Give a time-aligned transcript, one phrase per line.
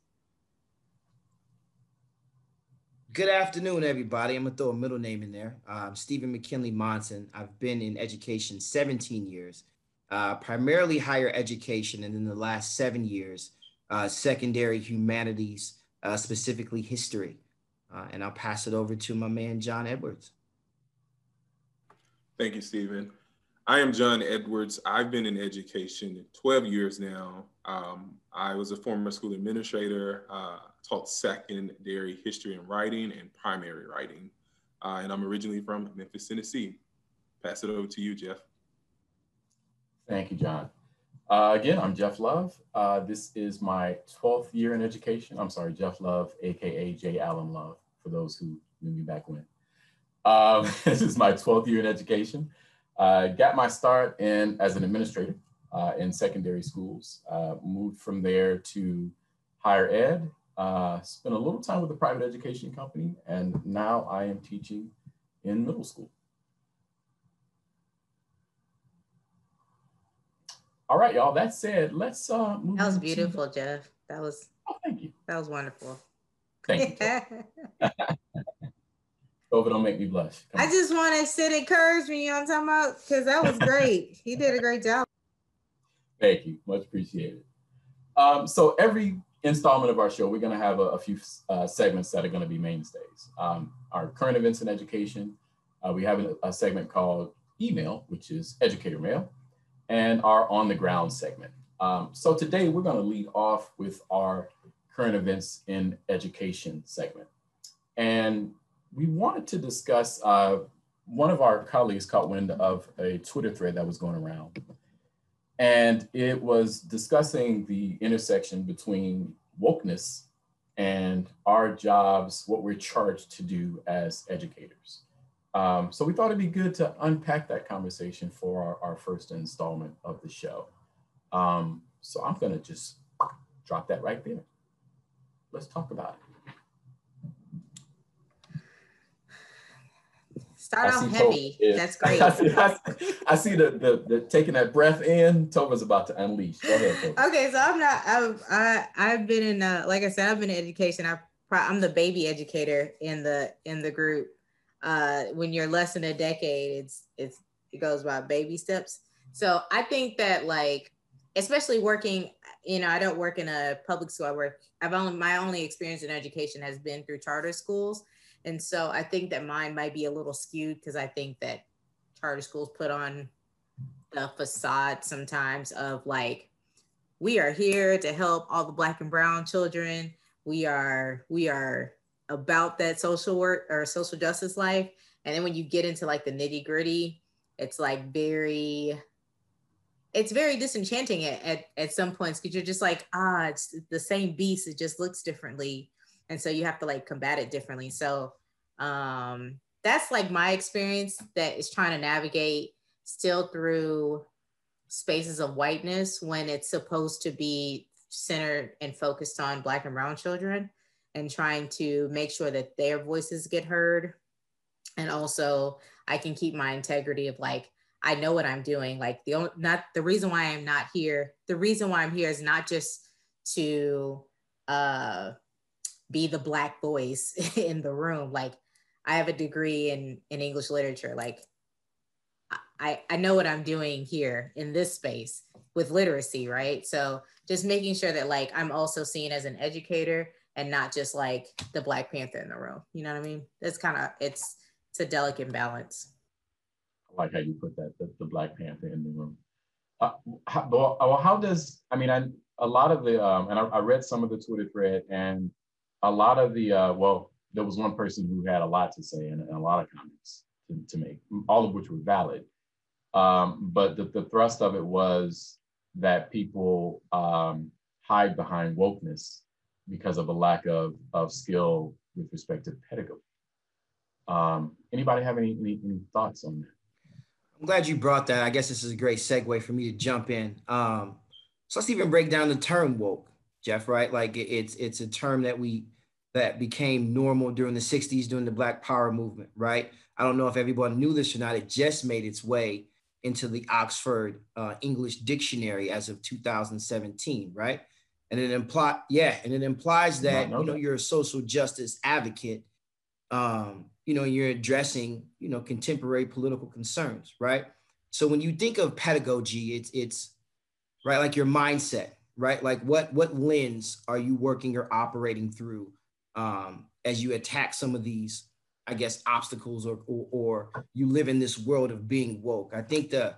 [3.13, 4.35] Good afternoon, everybody.
[4.35, 5.57] I'm gonna throw a middle name in there.
[5.67, 7.27] I'm Stephen McKinley Monson.
[7.33, 9.65] I've been in education 17 years
[10.13, 13.51] uh, primarily higher education, and in the last seven years,
[13.89, 17.37] uh, secondary humanities, uh, specifically history.
[17.93, 20.31] Uh, and I'll pass it over to my man, John Edwards.
[22.37, 23.11] Thank you, Stephen.
[23.65, 24.79] I am John Edwards.
[24.85, 27.45] I've been in education 12 years now.
[27.65, 30.57] Um, I was a former school administrator, uh,
[30.87, 34.29] taught secondary history and writing and primary writing.
[34.83, 36.75] Uh, and I'm originally from Memphis, Tennessee.
[37.41, 38.37] Pass it over to you, Jeff.
[40.07, 40.69] Thank you, John.
[41.29, 42.53] Uh, again, I'm Jeff Love.
[42.75, 45.39] Uh, this is my 12th year in education.
[45.39, 47.19] I'm sorry, Jeff Love, AKA J.
[47.19, 49.45] Allen Love, for those who knew me back when.
[50.25, 52.49] Um, this is my 12th year in education.
[52.97, 55.35] Uh, got my start in as an administrator
[55.71, 57.21] uh, in secondary schools.
[57.29, 59.09] Uh, moved from there to
[59.57, 60.29] higher ed.
[60.57, 64.91] Uh, spent a little time with a private education company, and now I am teaching
[65.43, 66.11] in middle school.
[70.93, 71.33] All right, y'all.
[71.33, 73.53] That said, let's uh move That was beautiful, to...
[73.59, 73.89] Jeff.
[74.09, 75.11] That was oh, thank you.
[75.27, 75.99] That was wonderful.
[76.67, 77.89] Thank you.
[79.51, 80.41] Over, don't make me blush.
[80.51, 80.69] Come I on.
[80.69, 83.01] just want to sit and encourage me, you know what I'm talking about?
[83.01, 84.21] Because that was great.
[84.23, 85.07] he did a great job.
[86.21, 86.57] Thank you.
[86.67, 87.41] Much appreciated.
[88.15, 91.17] Um, so every installment of our show, we're going to have a, a few
[91.49, 93.29] uh, segments that are going to be mainstays.
[93.39, 95.33] Um, our current events in education,
[95.81, 99.31] uh, we have a, a segment called email, which is educator mail
[99.93, 101.51] and our on the ground segment.
[101.79, 104.49] Um, so today we're going to lead off with our
[104.95, 107.27] current events in education segment.
[107.95, 108.55] And
[108.95, 110.59] we wanted to discuss, uh,
[111.05, 114.63] one of our colleagues caught wind of a Twitter thread that was going around.
[115.59, 120.23] And it was discussing the intersection between wokeness
[120.75, 125.01] and our jobs, what we're charged to do as educators.
[125.53, 129.31] Um, so we thought it'd be good to unpack that conversation for our, our first
[129.31, 130.67] installment of the show.
[131.31, 132.97] Um, so I'm gonna just
[133.65, 134.43] drop that right there.
[135.51, 136.33] Let's talk about it.
[140.55, 141.57] Start off heavy.
[141.75, 142.21] That's great.
[142.21, 145.47] I see, I see, I see the, the, the taking that breath in.
[145.47, 146.59] Tova's about to unleash.
[146.59, 146.95] Go ahead.
[146.95, 147.27] Tova.
[147.27, 148.01] Okay, so I'm not.
[148.07, 149.61] I've I, I've been in.
[149.61, 151.05] Uh, like I said, I've been in education.
[151.05, 151.19] I
[151.51, 154.32] I'm the baby educator in the in the group
[154.83, 157.41] uh, when you're less than a decade, it's it's
[157.71, 158.99] it goes by baby steps.
[159.31, 160.91] So I think that like,
[161.35, 162.29] especially working,
[162.63, 164.27] you know, I don't work in a public school.
[164.27, 164.59] I work.
[164.81, 168.03] I've only my only experience in education has been through charter schools,
[168.45, 171.65] and so I think that mine might be a little skewed because I think that
[172.19, 173.29] charter schools put on
[174.11, 176.49] the facade sometimes of like
[177.19, 180.13] we are here to help all the black and brown children
[180.45, 181.93] we are we are
[182.33, 184.89] about that social work or social justice life.
[185.25, 187.21] And then when you get into like the nitty gritty,
[187.57, 188.99] it's like very
[190.13, 193.99] it's very disenchanting at, at, at some points because you're just like, ah, it's the
[193.99, 195.89] same beast, it just looks differently.
[196.29, 197.89] And so you have to like combat it differently.
[197.89, 198.33] So
[198.79, 202.71] um that's like my experience that is trying to navigate
[203.03, 204.25] still through
[204.87, 210.15] spaces of whiteness when it's supposed to be centered and focused on black and brown
[210.15, 210.69] children
[211.15, 214.13] and trying to make sure that their voices get heard.
[214.97, 217.69] And also i can keep my integrity of like
[218.03, 218.99] i know what i'm doing.
[218.99, 222.29] Like the only not the reason why i'm not here the reason why i'm here
[222.29, 223.07] is not just
[223.55, 224.23] to
[224.67, 225.31] uh
[226.11, 228.31] be the black voice in the room.
[228.31, 228.53] Like
[229.05, 231.15] i have a degree in in english literature.
[231.15, 231.39] Like
[232.79, 235.43] I, I know what I'm doing here in this space
[235.73, 236.85] with literacy, right?
[236.85, 241.15] So just making sure that like I'm also seen as an educator and not just
[241.15, 242.81] like the Black Panther in the room.
[242.93, 243.43] You know what I mean?
[243.61, 244.57] It's kind of it's
[244.91, 246.13] it's a delicate balance.
[247.09, 249.37] I like how you put that the, the Black Panther in the room.
[249.99, 250.11] Uh,
[250.47, 252.23] how, well, how does I mean I
[252.59, 255.49] a lot of the um, and I, I, read some of the Twitter thread and
[256.03, 259.03] a lot of the uh, well there was one person who had a lot to
[259.03, 262.43] say and, and a lot of comments to, to make, all of which were valid.
[263.13, 265.59] Um, but the, the thrust of it was
[265.95, 267.71] that people um,
[268.01, 269.41] hide behind wokeness
[269.89, 273.21] because of a lack of, of skill with respect to pedagogy.
[274.27, 276.67] Um, anybody have any, any, any, thoughts on that?
[277.59, 278.43] I'm glad you brought that.
[278.43, 280.55] I guess this is a great segue for me to jump in.
[280.67, 281.17] Um,
[281.67, 283.29] so let's even break down the term woke,
[283.63, 283.87] Jeff.
[283.87, 284.11] Right?
[284.11, 285.85] Like it's it's a term that we
[286.33, 289.49] that became normal during the 60s during the Black Power movement.
[289.55, 289.91] Right?
[290.17, 291.55] I don't know if everyone knew this or not.
[291.55, 292.85] It just made its way
[293.23, 297.81] into the Oxford uh, English Dictionary as of 2017, right?
[298.33, 302.63] And it imply, yeah, and it implies that you know you're a social justice advocate.
[303.29, 307.65] Um, you know, you're addressing you know contemporary political concerns, right?
[308.09, 310.33] So when you think of pedagogy, it's it's
[311.05, 312.63] right like your mindset, right?
[312.63, 315.91] Like what what lens are you working or operating through
[316.33, 318.49] um, as you attack some of these
[318.87, 322.73] I guess, obstacles or, or, or you live in this world of being woke.
[322.75, 323.35] I think the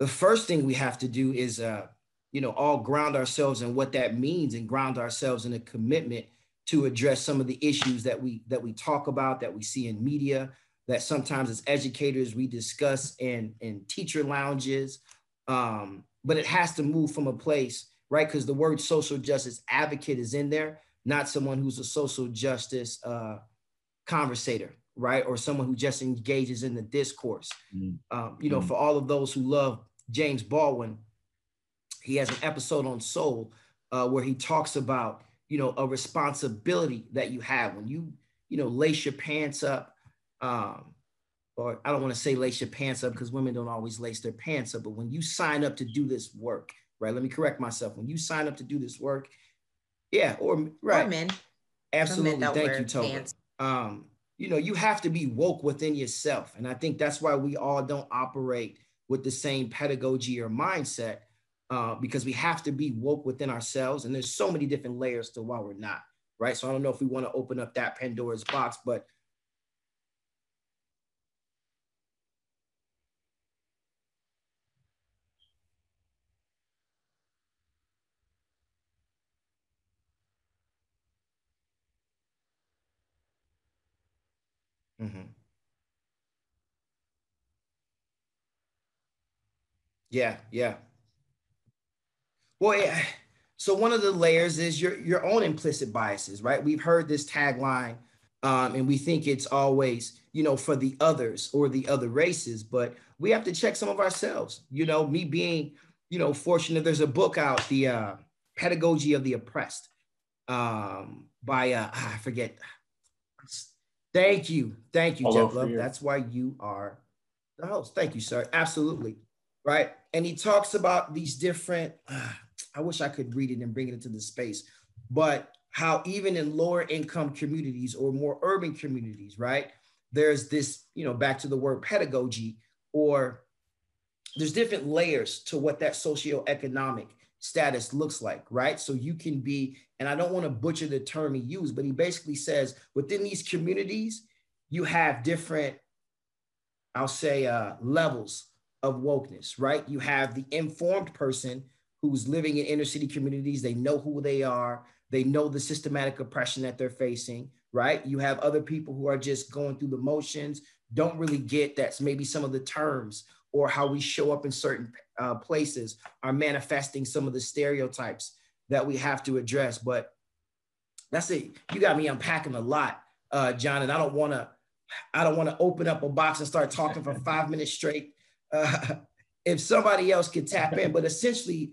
[0.00, 1.86] the first thing we have to do is, uh,
[2.34, 6.26] you know, all ground ourselves in what that means and ground ourselves in a commitment
[6.66, 9.86] to address some of the issues that we that we talk about, that we see
[9.86, 10.50] in media,
[10.88, 14.98] that sometimes as educators we discuss in in teacher lounges.
[15.46, 18.26] Um, but it has to move from a place, right?
[18.26, 22.98] Because the word social justice advocate is in there, not someone who's a social justice
[23.04, 23.38] uh,
[24.08, 25.24] conversator, right?
[25.24, 27.48] Or someone who just engages in the discourse.
[27.72, 28.18] Mm-hmm.
[28.18, 28.66] Um, you know, mm-hmm.
[28.66, 30.98] for all of those who love James Baldwin,
[32.04, 33.52] he has an episode on Soul
[33.90, 38.12] uh, where he talks about, you know, a responsibility that you have when you,
[38.48, 39.94] you know, lace your pants up.
[40.40, 40.94] Um,
[41.56, 44.20] or I don't want to say lace your pants up because women don't always lace
[44.20, 47.14] their pants up, but when you sign up to do this work, right?
[47.14, 47.96] Let me correct myself.
[47.96, 49.28] When you sign up to do this work,
[50.10, 51.30] yeah, or right, or men.
[51.92, 54.06] Absolutely, men thank you, Tova um,
[54.36, 56.54] you know, you have to be woke within yourself.
[56.56, 58.78] And I think that's why we all don't operate
[59.08, 61.18] with the same pedagogy or mindset
[61.70, 64.04] uh, because we have to be woke within ourselves.
[64.04, 66.00] And there's so many different layers to why we're not,
[66.38, 66.56] right?
[66.56, 69.06] So I don't know if we want to open up that Pandora's box, but
[85.00, 85.34] Mm-hmm.
[90.10, 90.76] Yeah, yeah.
[92.64, 92.98] Well, yeah.
[93.58, 96.62] So one of the layers is your your own implicit biases, right?
[96.62, 97.96] We've heard this tagline,
[98.42, 102.62] um, and we think it's always, you know, for the others or the other races,
[102.62, 104.62] but we have to check some of ourselves.
[104.70, 105.72] You know, me being,
[106.08, 106.84] you know, fortunate.
[106.84, 108.12] There's a book out, the uh,
[108.56, 109.90] Pedagogy of the Oppressed,
[110.48, 112.56] um, by uh, I forget
[114.14, 114.76] Thank you.
[114.92, 115.72] Thank you, Jeff Love.
[115.72, 116.98] That's why you are
[117.58, 117.94] the host.
[117.94, 118.46] Thank you, sir.
[118.52, 119.16] Absolutely.
[119.64, 119.92] Right.
[120.12, 122.28] And he talks about these different, uh,
[122.74, 124.64] I wish I could read it and bring it into the space,
[125.10, 129.70] but how even in lower income communities or more urban communities, right,
[130.12, 132.58] there's this, you know, back to the word pedagogy,
[132.92, 133.42] or
[134.36, 137.06] there's different layers to what that socioeconomic
[137.40, 138.78] status looks like, right?
[138.78, 141.84] So you can be and I don't want to butcher the term he used, but
[141.84, 144.26] he basically says within these communities,
[144.70, 145.76] you have different,
[146.94, 148.46] I'll say, uh, levels
[148.82, 149.88] of wokeness, right?
[149.88, 151.64] You have the informed person
[152.10, 156.20] who's living in inner city communities, they know who they are, they know the systematic
[156.20, 158.04] oppression that they're facing, right?
[158.04, 162.00] You have other people who are just going through the motions, don't really get that's
[162.00, 166.32] maybe some of the terms or how we show up in certain uh, places are
[166.32, 168.36] manifesting some of the stereotypes
[168.68, 169.78] that we have to address.
[169.78, 170.12] But
[171.10, 171.56] that's it.
[171.72, 174.48] You got me unpacking a lot, uh, John, and I don't want to.
[175.12, 178.12] I don't want to open up a box and start talking for five minutes straight.
[178.52, 178.96] Uh,
[179.44, 181.72] if somebody else could tap in, but essentially,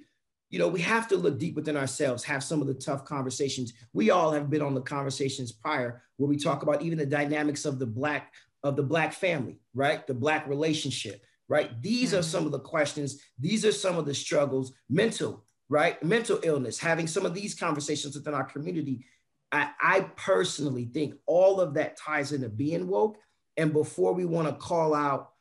[0.52, 3.72] you know, we have to look deep within ourselves, have some of the tough conversations.
[3.94, 7.66] We all have been on the conversations prior where we talk about even the dynamics
[7.66, 10.06] of the black of the black family, right?
[10.06, 11.82] The black relationship, right?
[11.82, 12.20] These mm-hmm.
[12.20, 13.20] are some of the questions.
[13.40, 16.02] These are some of the struggles, mental, right?
[16.04, 19.06] Mental illness, having some of these conversations within our community.
[19.52, 23.18] I, I personally think all of that ties into being woke.
[23.58, 25.32] And before we want to call out,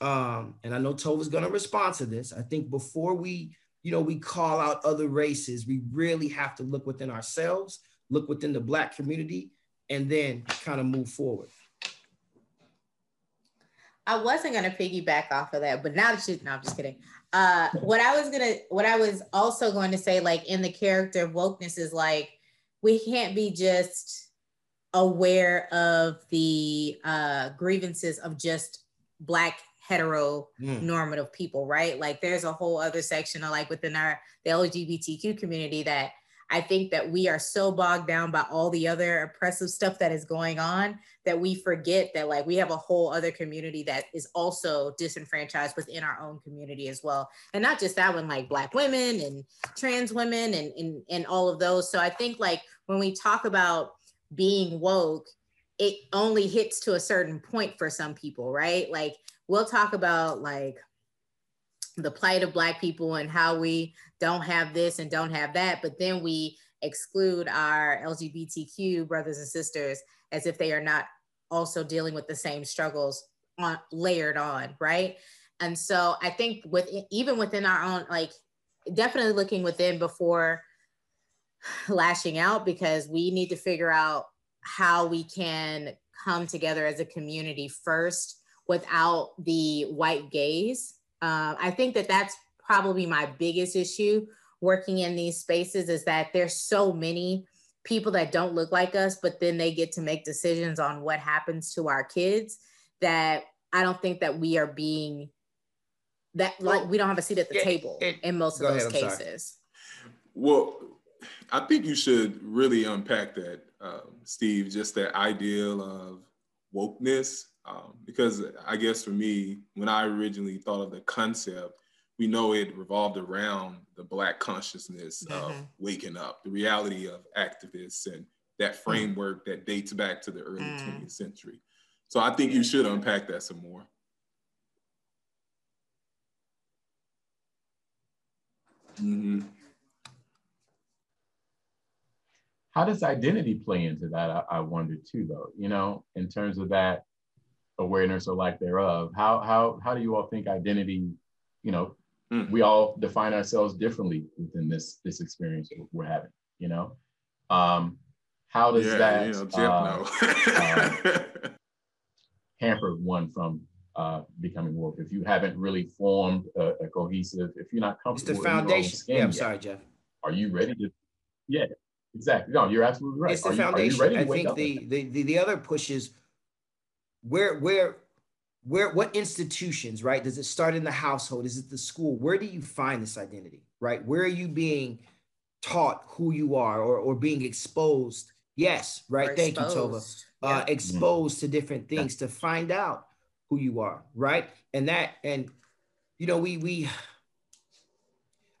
[0.00, 3.54] um, and I know Tova's going to respond to this, I think before we
[3.86, 5.64] you know, we call out other races.
[5.64, 7.78] We really have to look within ourselves,
[8.10, 9.52] look within the Black community,
[9.88, 11.50] and then kind of move forward.
[14.04, 16.96] I wasn't gonna piggyback off of that, but now that you, no, I'm just kidding.
[17.32, 20.72] Uh, what I was gonna, what I was also going to say, like in the
[20.72, 22.30] character of wokeness, is like
[22.82, 24.30] we can't be just
[24.94, 28.82] aware of the uh, grievances of just
[29.20, 30.82] black mm.
[30.82, 31.98] normative people, right?
[31.98, 36.12] Like there's a whole other section of like within our the LGBTQ community that
[36.50, 40.12] I think that we are so bogged down by all the other oppressive stuff that
[40.12, 44.04] is going on that we forget that like we have a whole other community that
[44.14, 47.28] is also disenfranchised within our own community as well.
[47.52, 49.44] And not just that one, like black women and
[49.76, 51.90] trans women and, and, and all of those.
[51.90, 53.94] So I think like when we talk about
[54.34, 55.26] being woke,
[55.78, 58.90] it only hits to a certain point for some people, right?
[58.90, 59.16] Like
[59.48, 60.76] we'll talk about like
[61.96, 65.80] the plight of black people and how we don't have this and don't have that
[65.82, 70.00] but then we exclude our lgbtq brothers and sisters
[70.32, 71.06] as if they are not
[71.50, 73.24] also dealing with the same struggles
[73.58, 75.16] on layered on right?
[75.60, 78.30] And so i think with even within our own like
[78.92, 80.62] definitely looking within before
[81.88, 84.26] lashing out because we need to figure out
[84.60, 90.94] how we can come together as a community first without the white gaze.
[91.22, 94.26] Uh, I think that that's probably my biggest issue
[94.60, 97.46] working in these spaces is that there's so many
[97.84, 101.20] people that don't look like us, but then they get to make decisions on what
[101.20, 102.58] happens to our kids
[103.00, 105.30] that I don't think that we are being
[106.34, 109.18] that like we don't have a seat at the table in most of those ahead,
[109.18, 109.56] cases.
[110.34, 110.76] Well,
[111.50, 114.70] I think you should really unpack that, um, Steve.
[114.70, 116.20] Just that ideal of
[116.74, 121.80] wokeness um, because I guess for me, when I originally thought of the concept,
[122.18, 125.50] we know it revolved around the Black consciousness mm-hmm.
[125.50, 128.24] of waking up, the reality of activists, and
[128.58, 128.76] that mm.
[128.76, 129.50] framework mm.
[129.50, 130.80] that dates back to the early mm.
[130.80, 131.60] 20th century.
[132.08, 133.82] So I think you should unpack that some more.
[139.00, 139.40] Mm-hmm.
[142.70, 144.30] How does identity play into that?
[144.30, 147.04] I, I wonder too, though, you know, in terms of that
[147.78, 149.12] awareness or lack thereof.
[149.16, 151.08] How how how do you all think identity,
[151.62, 151.96] you know,
[152.32, 152.50] mm.
[152.50, 156.96] we all define ourselves differently within this this experience we're having, you know?
[157.50, 157.98] Um,
[158.48, 161.48] how does yeah, that you know, uh, uh,
[162.60, 163.60] hamper one from
[163.96, 168.32] uh, becoming woke if you haven't really formed a, a cohesive, if you're not comfortable.
[168.32, 168.98] It's the foundation.
[169.08, 169.78] Yeah, I'm yet, sorry, Jeff.
[170.22, 170.90] Are you ready to?
[171.48, 171.64] Yeah,
[172.14, 172.52] exactly.
[172.52, 173.32] No, you're absolutely right.
[173.32, 174.12] It's the are foundation.
[174.12, 176.10] You, I think the, the, the the other push is
[177.28, 177.96] where where
[178.64, 181.46] where what institutions right does it start in the household?
[181.46, 182.16] Is it the school?
[182.16, 184.04] Where do you find this identity right?
[184.04, 184.98] Where are you being
[185.62, 188.32] taught who you are or, or being exposed?
[188.56, 189.30] Yes right.
[189.30, 190.24] Or thank exposed.
[190.42, 190.60] you tova.
[190.60, 192.26] uh, exposed to different things yeah.
[192.26, 193.06] to find out
[193.50, 194.48] who you are right?
[194.72, 195.50] And that and
[196.18, 196.88] you know we we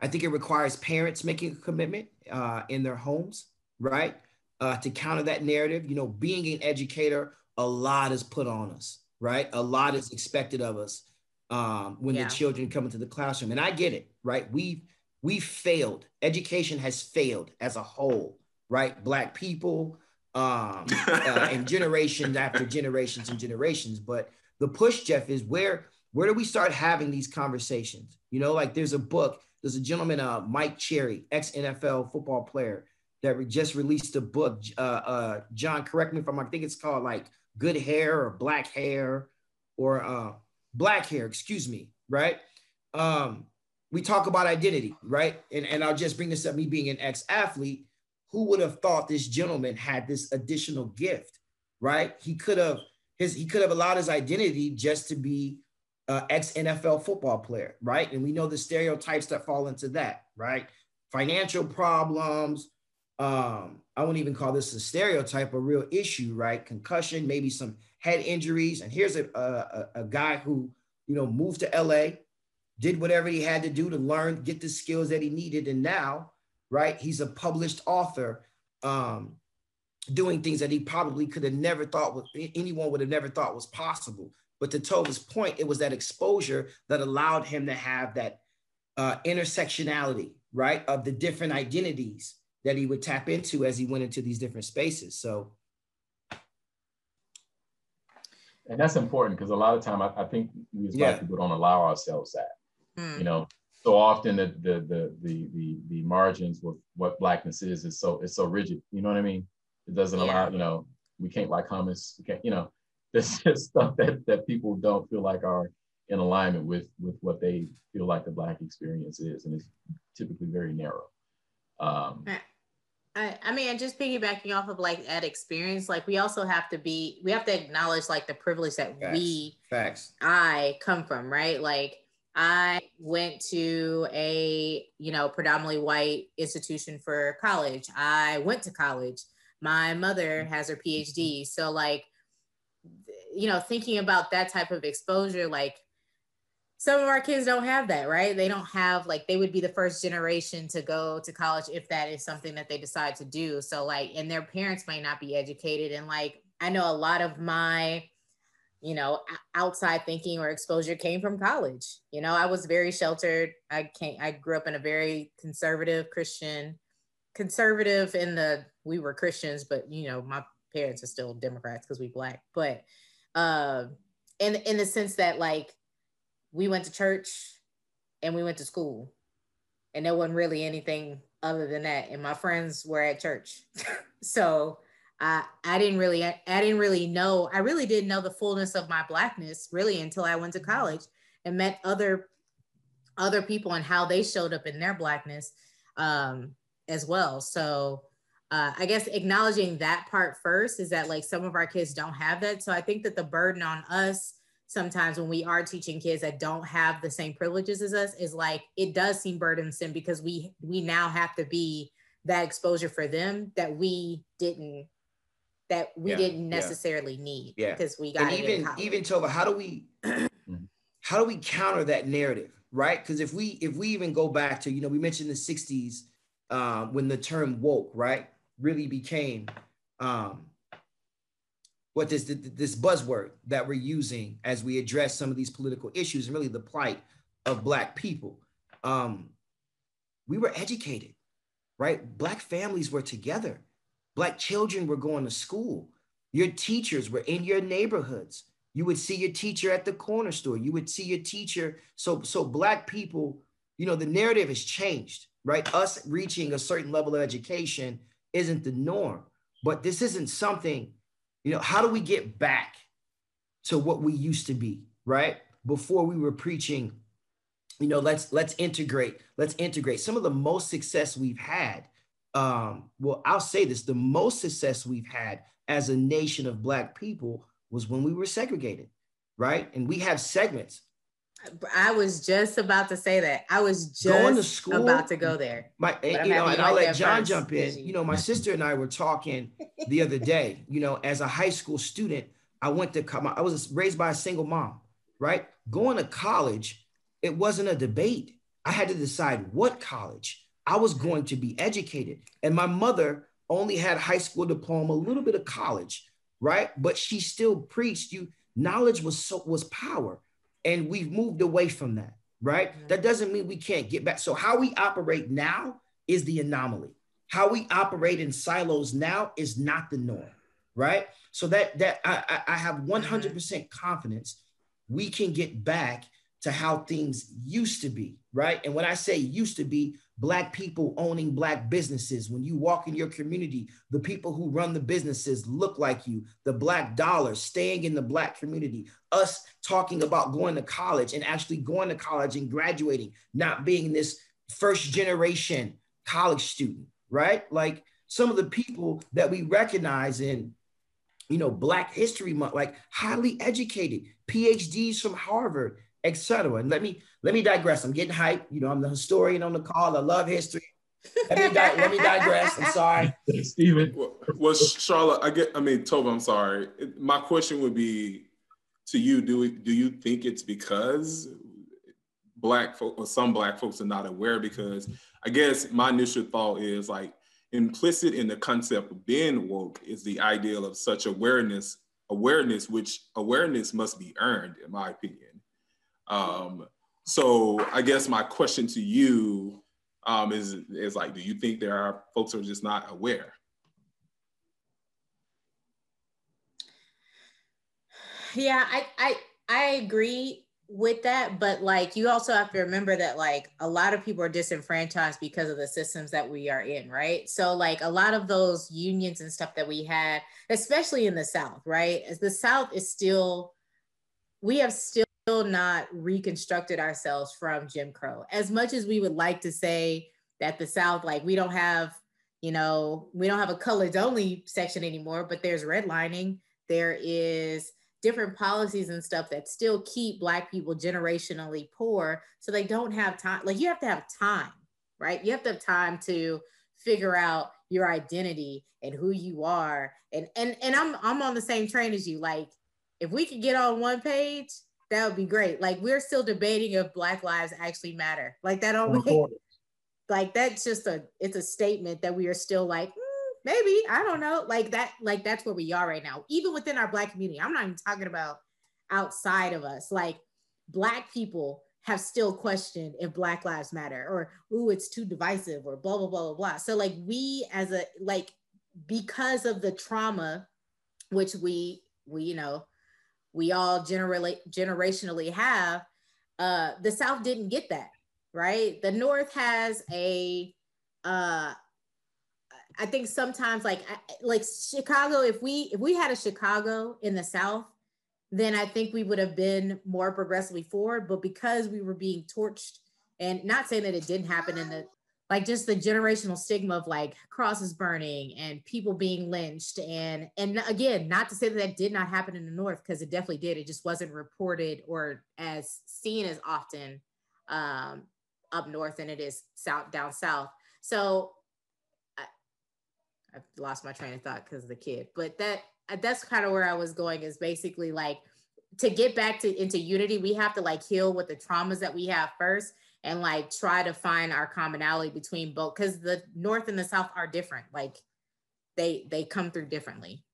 [0.00, 3.46] i think it requires parents making a commitment uh, in their homes
[3.80, 4.16] right?
[4.58, 8.70] Uh, to counter that narrative you know being an educator a lot is put on
[8.70, 9.48] us, right?
[9.52, 11.02] A lot is expected of us
[11.50, 12.24] um, when yeah.
[12.24, 13.50] the children come into the classroom.
[13.50, 14.50] And I get it, right?
[14.50, 14.82] We've
[15.22, 16.06] we failed.
[16.22, 19.02] Education has failed as a whole, right?
[19.02, 19.98] Black people,
[20.34, 23.98] um, uh, and generations after generations and generations.
[23.98, 28.18] But the push, Jeff, is where where do we start having these conversations?
[28.30, 29.40] You know, like there's a book.
[29.62, 32.84] There's a gentleman, uh, Mike Cherry, ex NFL football player,
[33.22, 34.62] that just released a book.
[34.78, 36.38] Uh, uh, John, correct me if I'm.
[36.38, 37.26] I think it's called like
[37.58, 39.28] good hair or black hair
[39.76, 40.32] or uh,
[40.74, 42.38] black hair, excuse me, right?
[42.94, 43.46] Um,
[43.92, 45.40] we talk about identity, right?
[45.52, 47.86] And, and I'll just bring this up, me being an ex-athlete,
[48.32, 51.38] who would have thought this gentleman had this additional gift,
[51.80, 52.14] right?
[52.20, 52.80] He could have
[53.18, 55.58] his he could have allowed his identity just to be
[56.08, 58.10] uh, ex NFL football player, right?
[58.12, 60.68] And we know the stereotypes that fall into that, right?
[61.12, 62.68] Financial problems.
[63.18, 66.64] Um, I wouldn't even call this a stereotype, a real issue, right?
[66.64, 68.82] Concussion, maybe some head injuries.
[68.82, 70.70] And here's a, a, a guy who,
[71.06, 72.16] you know, moved to LA,
[72.78, 75.66] did whatever he had to do to learn, get the skills that he needed.
[75.66, 76.32] And now,
[76.70, 78.44] right, he's a published author,
[78.82, 79.36] um,
[80.12, 83.54] doing things that he probably could have never thought was anyone would have never thought
[83.54, 84.30] was possible.
[84.60, 88.40] But to Tova's point, it was that exposure that allowed him to have that
[88.96, 94.02] uh, intersectionality, right, of the different identities that he would tap into as he went
[94.02, 95.14] into these different spaces.
[95.14, 95.52] So,
[98.68, 101.12] and that's important because a lot of time I, I think we as yeah.
[101.12, 102.48] black people don't allow ourselves that.
[103.00, 103.18] Mm.
[103.18, 103.46] You know,
[103.84, 108.20] so often the, the the the the the margins with what blackness is is so
[108.20, 108.82] it's so rigid.
[108.90, 109.46] You know what I mean?
[109.86, 110.24] It doesn't yeah.
[110.24, 110.50] allow.
[110.50, 110.86] You know,
[111.20, 112.18] we can't like hummus.
[112.18, 112.44] We can't.
[112.44, 112.72] You know,
[113.12, 115.70] there's just stuff that, that people don't feel like are
[116.08, 119.66] in alignment with with what they feel like the black experience is and it's
[120.16, 121.06] typically very narrow
[121.80, 122.24] um
[123.16, 126.78] I, I mean just piggybacking off of like that experience like we also have to
[126.78, 129.12] be we have to acknowledge like the privilege that Facts.
[129.12, 130.12] we Facts.
[130.20, 131.60] i come from right?
[131.60, 131.96] Like
[132.34, 137.86] i went to a you know predominantly white institution for college.
[137.96, 139.22] I went to college.
[139.62, 140.52] My mother mm-hmm.
[140.52, 142.04] has her phd so like
[143.36, 145.76] you know, thinking about that type of exposure, like
[146.78, 148.36] some of our kids don't have that, right?
[148.36, 151.88] They don't have like they would be the first generation to go to college if
[151.88, 153.62] that is something that they decide to do.
[153.62, 155.92] So like, and their parents might not be educated.
[155.92, 158.04] And like, I know a lot of my,
[158.82, 159.20] you know,
[159.54, 161.86] outside thinking or exposure came from college.
[162.12, 163.52] You know, I was very sheltered.
[163.70, 164.20] I can't.
[164.20, 166.78] I grew up in a very conservative Christian,
[167.34, 171.98] conservative in the we were Christians, but you know, my parents are still Democrats because
[171.98, 172.42] we black.
[172.54, 172.84] But
[173.34, 173.84] uh,
[174.38, 175.72] in in the sense that like
[176.56, 177.28] we went to church
[178.22, 179.12] and we went to school,
[179.94, 182.08] and there wasn't really anything other than that.
[182.10, 183.60] And my friends were at church,
[184.22, 184.78] so
[185.20, 188.74] I I didn't really I, I didn't really know I really didn't know the fullness
[188.74, 191.02] of my blackness really until I went to college
[191.44, 192.28] and met other
[193.18, 195.52] other people and how they showed up in their blackness
[195.96, 196.52] um,
[196.88, 197.40] as well.
[197.40, 198.02] So
[198.50, 202.12] uh, I guess acknowledging that part first is that like some of our kids don't
[202.14, 202.62] have that.
[202.62, 204.34] So I think that the burden on us
[204.68, 208.34] sometimes when we are teaching kids that don't have the same privileges as us is
[208.34, 211.90] like it does seem burdensome because we we now have to be
[212.24, 214.86] that exposure for them that we didn't
[215.68, 217.24] that we yeah, didn't necessarily yeah.
[217.24, 217.70] need yeah.
[217.72, 219.84] because we got and even even Tova, how do we
[221.00, 223.00] how do we counter that narrative, right?
[223.02, 226.02] Because if we if we even go back to you know we mentioned the '60s
[226.50, 228.28] uh, when the term woke, right?
[228.60, 229.46] really became
[230.00, 230.46] um,
[231.96, 236.26] what this this buzzword that we're using as we address some of these political issues
[236.26, 237.02] and really the plight
[237.46, 238.38] of black people.
[238.84, 239.30] Um,
[240.28, 241.14] we were educated,
[241.78, 242.18] right?
[242.18, 243.62] Black families were together.
[244.14, 245.88] Black children were going to school.
[246.34, 248.44] Your teachers were in your neighborhoods.
[248.74, 250.58] You would see your teacher at the corner store.
[250.58, 251.78] You would see your teacher.
[251.96, 253.40] So, so black people,
[253.78, 255.74] you know, the narrative has changed, right?
[255.74, 258.00] Us reaching a certain level of education
[258.34, 259.22] isn't the norm.
[259.64, 260.92] But this isn't something,
[261.46, 262.74] you know, how do we get back
[263.66, 265.36] to what we used to be, right?
[265.64, 266.90] Before we were preaching,
[267.78, 270.00] you know, let's let's integrate, let's integrate.
[270.00, 271.84] Some of the most success we've had,
[272.34, 276.98] um, well, I'll say this, the most success we've had as a nation of black
[276.98, 278.88] people was when we were segregated,
[279.38, 279.72] right?
[279.72, 280.80] And we have segments
[281.74, 283.44] I was just about to say that.
[283.50, 285.70] I was just going to school, about to go there.
[285.78, 287.30] My, you know, and I'll let John first.
[287.30, 287.78] jump in.
[287.78, 289.52] You know, my sister and I were talking
[289.88, 290.64] the other day.
[290.68, 292.26] You know, as a high school student,
[292.60, 293.02] I went to.
[293.02, 293.26] come.
[293.26, 294.80] I was raised by a single mom,
[295.18, 295.48] right?
[295.70, 296.86] Going to college,
[297.22, 298.34] it wasn't a debate.
[298.64, 303.28] I had to decide what college I was going to be educated, and my mother
[303.48, 306.08] only had high school diploma, a little bit of college,
[306.40, 306.70] right?
[306.80, 310.18] But she still preached you knowledge was so was power
[310.66, 312.76] and we've moved away from that, right?
[312.76, 312.88] Mm-hmm.
[312.88, 314.18] That doesn't mean we can't get back.
[314.18, 316.90] So, how we operate now is the anomaly.
[317.28, 320.30] How we operate in silos now is not the norm,
[320.74, 321.06] right?
[321.32, 323.62] So that that I, I have 100% mm-hmm.
[323.70, 324.42] confidence
[324.88, 326.04] we can get back
[326.42, 328.60] to how things used to be, right?
[328.64, 332.30] And when I say used to be, Black people owning Black businesses.
[332.30, 336.24] When you walk in your community, the people who run the businesses look like you,
[336.44, 341.22] the Black dollar staying in the Black community, us talking about going to college and
[341.22, 344.18] actually going to college and graduating, not being this
[344.54, 345.74] first generation
[346.06, 347.50] college student, right?
[347.52, 350.54] Like some of the people that we recognize in
[351.28, 356.54] you know, Black History Month, like highly educated, PhDs from Harvard etc.
[356.54, 357.84] And let me let me digress.
[357.84, 358.44] I'm getting hyped.
[358.50, 359.96] You know, I'm the historian on the call.
[359.96, 360.62] I love history.
[361.30, 362.58] Let me, di- let me digress.
[362.58, 363.92] I'm sorry, Stephen.
[363.94, 365.50] Well, well, Charlotte, I get.
[365.54, 366.68] I mean, Tova, I'm sorry.
[366.98, 368.26] My question would be
[368.88, 371.28] to you: Do we, do you think it's because
[372.36, 374.40] black folk or some black folks are not aware?
[374.40, 374.88] Because
[375.24, 377.12] I guess my initial thought is like
[377.52, 381.78] implicit in the concept of being woke is the ideal of such awareness.
[382.10, 385.25] Awareness, which awareness must be earned, in my opinion.
[386.08, 386.66] Um,
[387.04, 389.62] so I guess my question to you
[390.06, 393.32] um, is is like, do you think there are folks who are just not aware?
[398.34, 399.16] Yeah, I I
[399.48, 403.94] I agree with that, but like you also have to remember that like a lot
[403.94, 407.28] of people are disenfranchised because of the systems that we are in, right?
[407.28, 411.24] So like a lot of those unions and stuff that we had, especially in the
[411.24, 412.02] South, right?
[412.08, 413.54] As the South is still,
[414.42, 418.24] we have still not reconstructed ourselves from Jim Crow.
[418.30, 420.08] As much as we would like to say
[420.38, 421.94] that the South, like we don't have,
[422.42, 426.38] you know, we don't have a colors only section anymore, but there's redlining.
[426.68, 432.22] There is different policies and stuff that still keep Black people generationally poor.
[432.38, 433.40] So they don't have time.
[433.44, 434.52] Like you have to have time,
[435.00, 435.24] right?
[435.24, 436.40] You have to have time to
[436.76, 439.92] figure out your identity and who you are.
[440.12, 442.20] And and and I'm I'm on the same train as you.
[442.20, 442.48] Like
[443.00, 444.50] if we could get on one page,
[444.90, 445.60] that would be great.
[445.60, 448.36] Like we're still debating if Black lives actually matter.
[448.42, 449.26] Like that only
[450.08, 454.02] like that's just a it's a statement that we are still like mm, maybe I
[454.04, 456.24] don't know like that like that's where we are right now.
[456.28, 458.36] Even within our Black community, I'm not even talking about
[458.90, 459.90] outside of us.
[459.90, 460.18] Like
[460.68, 465.76] Black people have still questioned if Black lives matter or ooh it's too divisive or
[465.76, 466.56] blah blah blah blah blah.
[466.56, 468.30] So like we as a like
[468.86, 470.46] because of the trauma
[471.10, 472.64] which we we you know
[473.36, 475.84] we all generally generationally have
[476.38, 477.90] uh the south didn't get that
[478.36, 478.82] right?
[478.82, 480.54] The north has a
[481.04, 481.54] uh
[482.78, 483.80] i think sometimes like
[484.22, 487.64] like chicago if we if we had a chicago in the south
[488.32, 492.24] then i think we would have been more progressively forward but because we were being
[492.24, 492.78] torched
[493.20, 494.84] and not saying that it didn't happen in the
[495.28, 500.62] like just the generational stigma of like crosses burning and people being lynched and and
[500.68, 503.38] again not to say that that did not happen in the north because it definitely
[503.38, 503.56] did.
[503.56, 507.00] It just wasn't reported or as seen as often
[507.48, 508.02] um,
[508.52, 510.50] up north than it is south down south.
[510.80, 511.32] So
[512.16, 512.24] I,
[513.34, 515.62] i've lost my train of thought because of the kid but that
[516.00, 518.18] that's kind of where i was going is basically like
[518.78, 521.94] to get back to into unity we have to like heal with the traumas that
[521.94, 522.74] we have first
[523.06, 527.08] and like try to find our commonality between both because the north and the south
[527.14, 527.96] are different like
[528.76, 530.24] they they come through differently.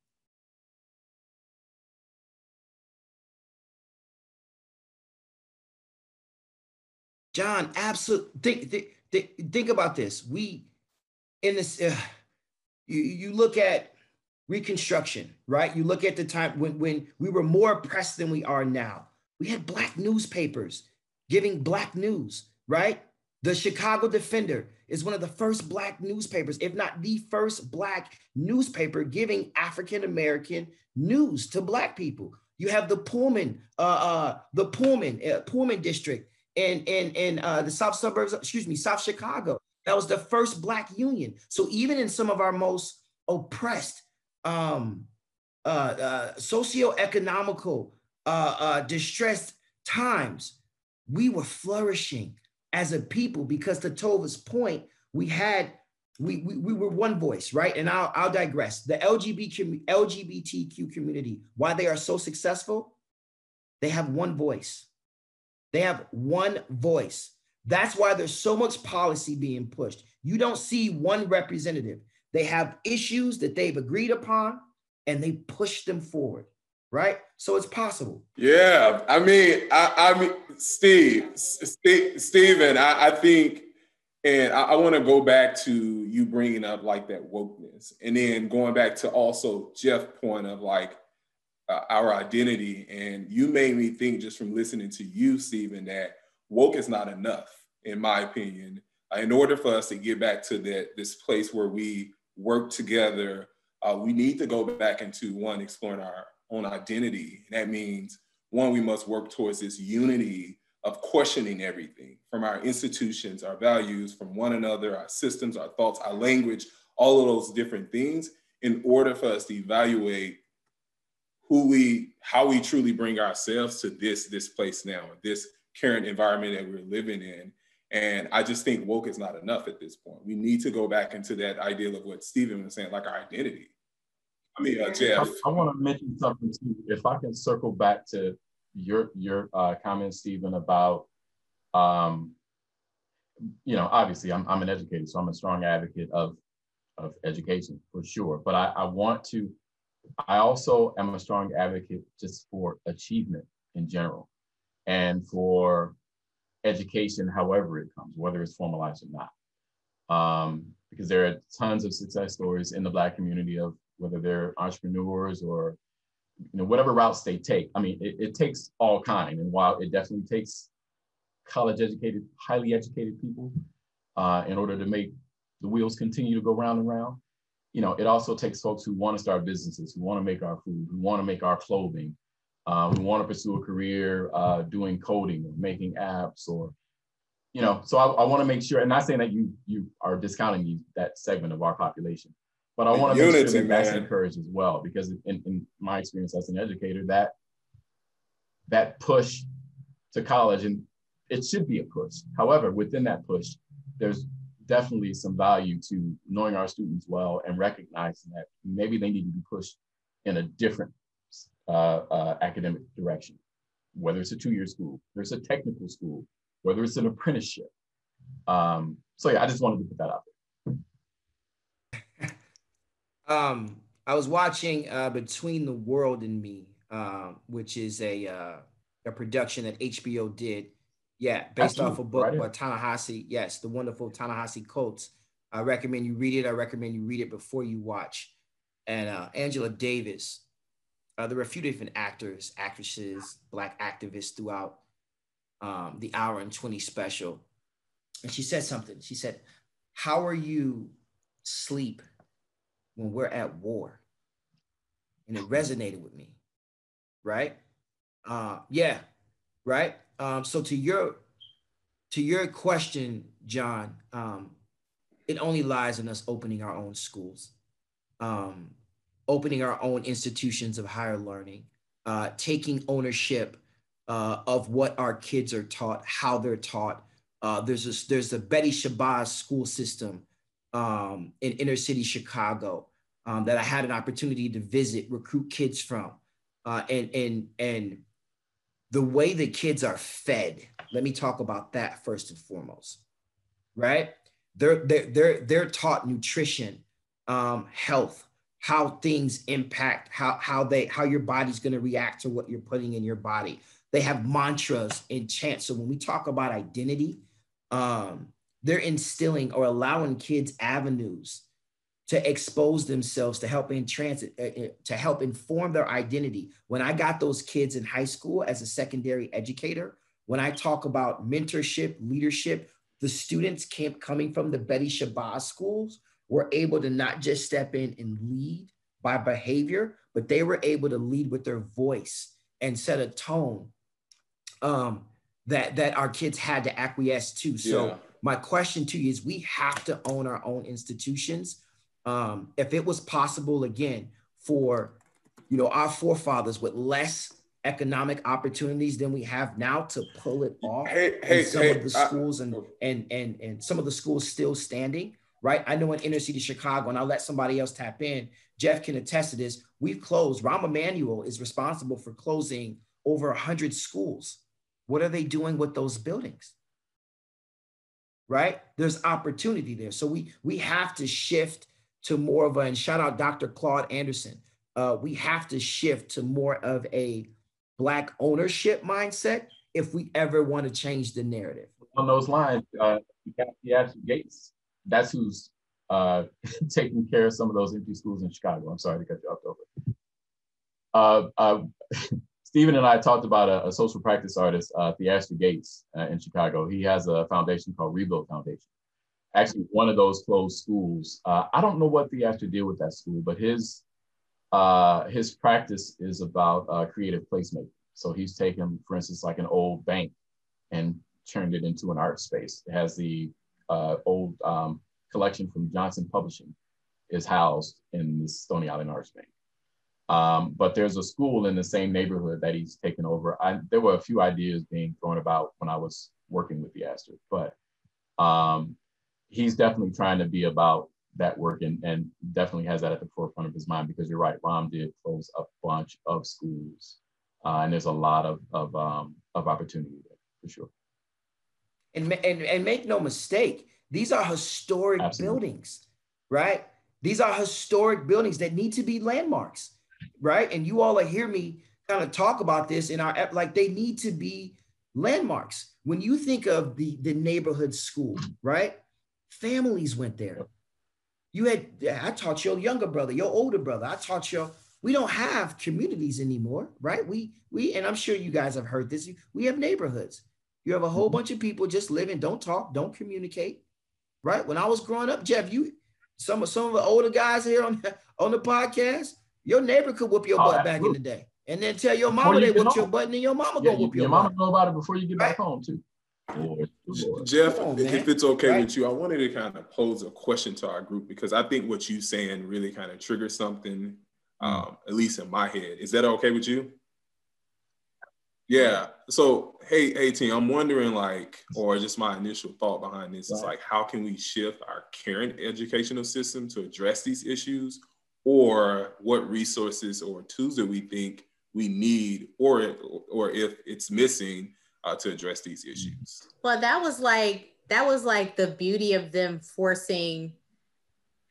[7.34, 10.26] John absolutely think, think, think, think about this.
[10.26, 10.66] We
[11.42, 11.94] in this uh,
[12.86, 13.92] you, you look at
[14.48, 15.76] reconstruction right?
[15.76, 19.08] You look at the time when, when we were more oppressed than we are now.
[19.38, 20.84] We had black newspapers
[21.28, 23.02] giving black news right?
[23.42, 28.12] The Chicago Defender is one of the first black newspapers, if not the first black
[28.36, 32.34] newspaper giving African American news to black people.
[32.58, 37.62] You have the Pullman, uh, uh, the Pullman, uh, Pullman district in in in uh,
[37.62, 39.58] the South suburbs, excuse me, South Chicago.
[39.86, 41.34] That was the first black union.
[41.48, 44.02] So even in some of our most oppressed,
[44.44, 45.06] um,
[45.64, 47.90] uh, uh, socioeconomical,
[48.26, 50.60] uh, uh, distressed times,
[51.10, 52.36] we were flourishing
[52.72, 55.72] as a people because to Tova's point, we had
[56.18, 57.76] we, we, we were one voice, right?
[57.76, 58.82] And I'll, I'll digress.
[58.82, 62.94] The LGBT, LGBTQ community, why they are so successful,
[63.80, 64.86] they have one voice.
[65.72, 67.32] They have one voice.
[67.64, 70.04] That's why there's so much policy being pushed.
[70.22, 72.00] You don't see one representative.
[72.32, 74.60] They have issues that they've agreed upon
[75.06, 76.44] and they push them forward
[76.92, 77.18] right?
[77.38, 78.22] So it's possible.
[78.36, 83.62] Yeah, I mean, I, I mean, Steve, Steve Stephen, I, I think,
[84.22, 88.16] and I, I want to go back to you bringing up like that wokeness, and
[88.16, 90.96] then going back to also Jeff' point of like
[91.68, 96.16] uh, our identity, and you made me think just from listening to you, Stephen, that
[96.48, 97.50] woke is not enough,
[97.84, 98.80] in my opinion.
[99.14, 102.70] Uh, in order for us to get back to that this place where we work
[102.70, 103.48] together,
[103.82, 107.44] uh, we need to go back into one exploring our on identity.
[107.50, 108.18] That means
[108.50, 114.12] one, we must work towards this unity of questioning everything from our institutions, our values,
[114.12, 118.82] from one another, our systems, our thoughts, our language, all of those different things in
[118.84, 120.40] order for us to evaluate
[121.48, 125.48] who we, how we truly bring ourselves to this, this place now, this
[125.80, 127.52] current environment that we're living in.
[127.90, 130.24] And I just think woke is not enough at this point.
[130.24, 133.20] We need to go back into that ideal of what Stephen was saying, like our
[133.20, 133.68] identity.
[134.58, 135.28] I mean, uh, Jeff.
[135.44, 136.76] I, I want to mention something too.
[136.88, 138.36] If I can circle back to
[138.74, 141.06] your your uh, comment, Stephen, about
[141.74, 142.32] um,
[143.64, 146.36] you know, obviously I'm, I'm an educator, so I'm a strong advocate of,
[146.98, 148.40] of education for sure.
[148.44, 149.50] But I, I want to,
[150.28, 154.28] I also am a strong advocate just for achievement in general
[154.86, 155.94] and for
[156.64, 159.30] education, however it comes, whether it's formalized or not.
[160.14, 164.54] Um, because there are tons of success stories in the Black community of whether they're
[164.58, 165.76] entrepreneurs or
[166.38, 167.70] you know whatever routes they take.
[167.74, 170.68] I mean, it, it takes all kind, and while it definitely takes
[171.48, 173.52] college educated, highly educated people
[174.16, 175.12] uh, in order to make
[175.60, 177.16] the wheels continue to go round and round.
[177.72, 180.42] You know, it also takes folks who want to start businesses, who want to make
[180.42, 182.14] our food, who want to make our clothing,
[182.66, 186.72] uh, who want to pursue a career uh, doing coding or making apps or,
[187.54, 189.86] you know, so I, I want to make sure, and not saying that you you
[190.00, 192.34] are discounting that segment of our population,
[192.82, 196.00] but I want to make sure that that's encouraged as well, because in, in my
[196.00, 197.30] experience as an educator, that
[198.70, 199.42] that push
[200.14, 200.82] to college and
[201.28, 202.14] it should be a push.
[202.36, 203.50] However, within that push,
[204.00, 204.26] there's
[204.66, 209.30] definitely some value to knowing our students well and recognizing that maybe they need to
[209.30, 209.76] be pushed
[210.24, 210.90] in a different
[211.68, 213.38] uh, uh, academic direction,
[213.94, 216.26] whether it's a two-year school, there's a technical school,
[216.62, 217.70] whether it's an apprenticeship.
[218.48, 220.31] Um, so yeah, I just wanted to put that out there.
[223.26, 228.56] Um, I was watching uh, Between the World and Me, uh, which is a uh,
[229.06, 230.66] a production that HBO did
[231.22, 231.92] yeah, based Absolutely.
[231.92, 233.26] off a book right by Ta-Nehisi.
[233.28, 235.10] Yes, the wonderful Ta-Nehisi Coates.
[235.52, 236.48] I recommend you read it.
[236.48, 238.34] I recommend you read it before you watch.
[238.88, 240.40] And uh, Angela Davis.
[241.16, 244.80] Uh, there were a few different actors, actresses, black activists throughout
[245.60, 247.40] um, the hour and 20 special.
[248.24, 248.98] And she said something.
[248.98, 249.42] She said,
[249.92, 250.90] How are you
[251.44, 252.02] sleep
[252.94, 254.00] when we're at war?
[255.28, 256.34] And it resonated with me.
[257.24, 257.56] Right?
[258.26, 258.98] Uh, yeah,
[259.64, 259.96] right?
[260.18, 261.16] Um, so to your
[262.12, 264.50] to your question, John, um,
[265.26, 267.50] it only lies in us opening our own schools,
[268.20, 268.72] um,
[269.26, 271.64] opening our own institutions of higher learning,
[272.04, 273.56] uh, taking ownership
[274.08, 277.04] uh, of what our kids are taught, how they're taught.
[277.40, 280.22] Uh, there's a, there's the Betty Shabazz school system
[280.72, 282.86] um, in inner city Chicago
[283.26, 286.12] um, that I had an opportunity to visit, recruit kids from,
[286.64, 287.98] uh, and and and
[288.90, 292.98] the way the kids are fed let me talk about that first and foremost
[293.76, 294.10] right?
[294.56, 296.82] They're they're they're, they're taught nutrition
[297.28, 298.26] um, health
[298.58, 302.60] how things impact how how they how your body's going to react to what you're
[302.60, 303.60] putting in your body.
[303.92, 305.66] They have mantras and chants.
[305.66, 307.18] So when we talk about identity
[307.70, 308.28] um,
[308.62, 311.42] they're instilling or allowing kids avenues
[312.08, 316.92] to expose themselves to help in transit uh, to help inform their identity when i
[316.92, 319.96] got those kids in high school as a secondary educator
[320.26, 322.70] when i talk about mentorship leadership
[323.00, 327.74] the students came coming from the betty shabazz schools were able to not just step
[327.74, 328.68] in and lead
[329.02, 333.68] by behavior but they were able to lead with their voice and set a tone
[334.60, 335.06] um,
[335.46, 337.94] that that our kids had to acquiesce to so yeah.
[338.22, 341.62] My question to you is we have to own our own institutions.
[342.06, 344.08] Um, if it was possible again
[344.38, 344.94] for
[345.48, 347.32] you know our forefathers with less
[347.64, 351.82] economic opportunities than we have now to pull it off hey, hey, some hey, of
[351.84, 355.62] the schools I, and, and and and some of the schools still standing right?
[355.68, 358.96] I know in inner city chicago and i'll let somebody else tap in jeff can
[358.96, 364.38] attest to this we've closed rahm emanuel is responsible for closing over 100 schools.
[364.86, 366.52] What are they doing with those buildings
[368.28, 371.66] right there's opportunity there so we we have to shift
[372.02, 373.48] to more of a, and shout out Dr.
[373.48, 374.40] Claude Anderson.
[374.74, 377.28] Uh, we have to shift to more of a
[377.78, 381.68] Black ownership mindset if we ever want to change the narrative.
[381.96, 382.98] On those lines, uh,
[383.40, 384.52] Ashley Gates,
[384.86, 385.50] that's who's
[385.90, 386.24] uh,
[386.70, 388.70] taking care of some of those empty schools in Chicago.
[388.70, 389.58] I'm sorry to cut you off, over.
[390.94, 391.62] Uh, uh,
[392.52, 396.18] Stephen and I talked about a, a social practice artist, uh, Theaster Gates uh, in
[396.18, 396.68] Chicago.
[396.68, 398.68] He has a foundation called Rebuild Foundation
[399.34, 401.20] actually one of those closed schools.
[401.24, 403.82] Uh, I don't know what the to deal with that school, but his
[404.52, 407.70] uh, his practice is about uh, creative placemaking.
[407.94, 410.12] So he's taken, for instance, like an old bank
[410.70, 410.96] and
[411.30, 412.62] turned it into an art space.
[412.66, 413.30] It has the
[413.70, 416.54] uh, old um, collection from Johnson Publishing
[417.08, 419.28] is housed in the Stony Island Arts Bank.
[420.08, 423.40] Um, but there's a school in the same neighborhood that he's taken over.
[423.40, 427.12] I, there were a few ideas being thrown about when I was working with Theaster,
[427.30, 427.54] but
[428.22, 428.76] um,
[429.28, 433.08] he's definitely trying to be about that work and, and definitely has that at the
[433.14, 436.98] forefront of his mind because you're right, Rahm did close a bunch of schools
[437.44, 440.70] uh, and there's a lot of, of, um, of opportunity there for sure.
[441.94, 445.40] And, and, and make no mistake, these are historic Absolutely.
[445.40, 445.86] buildings,
[446.30, 446.64] right?
[447.02, 449.71] These are historic buildings that need to be landmarks,
[450.20, 450.52] right?
[450.52, 453.98] And you all hear me kind of talk about this in our like they need
[453.98, 454.54] to be
[454.94, 455.72] landmarks.
[455.84, 458.78] When you think of the the neighborhood school, right?
[459.30, 460.46] Families went there.
[461.32, 463.86] You had I taught your younger brother, your older brother.
[463.86, 464.50] I taught your.
[464.82, 467.06] We don't have communities anymore, right?
[467.06, 469.08] We we and I'm sure you guys have heard this.
[469.32, 470.22] We have neighborhoods.
[470.64, 471.16] You have a whole mm-hmm.
[471.16, 473.62] bunch of people just living, don't talk, don't communicate,
[474.22, 474.46] right?
[474.46, 475.72] When I was growing up, Jeff, you
[476.18, 477.82] some of some of the older guys here on
[478.18, 481.62] on the podcast, your neighbor could whoop your oh, butt back in the day, and
[481.62, 483.94] then tell your mama they whooped your butt, and then your mama yeah, go whoop
[483.94, 485.30] your, your mama know about it before you get right?
[485.30, 485.82] back home too.
[487.24, 488.60] Jeff, on, if it's okay right?
[488.60, 491.42] with you, I wanted to kind of pose a question to our group because I
[491.42, 493.96] think what you're saying really kind of triggers something,
[494.42, 494.46] mm.
[494.46, 495.78] um, at least in my head.
[495.80, 496.70] Is that okay with you?
[498.48, 498.88] Yeah.
[499.08, 503.42] So, hey, hey, team, I'm wondering, like, or just my initial thought behind this is
[503.42, 507.80] like, how can we shift our current educational system to address these issues,
[508.24, 512.76] or what resources or tools do we think we need, or
[513.10, 514.54] or if it's missing
[514.84, 516.28] uh, to address these issues?
[516.42, 520.34] Well, that was like that was like the beauty of them forcing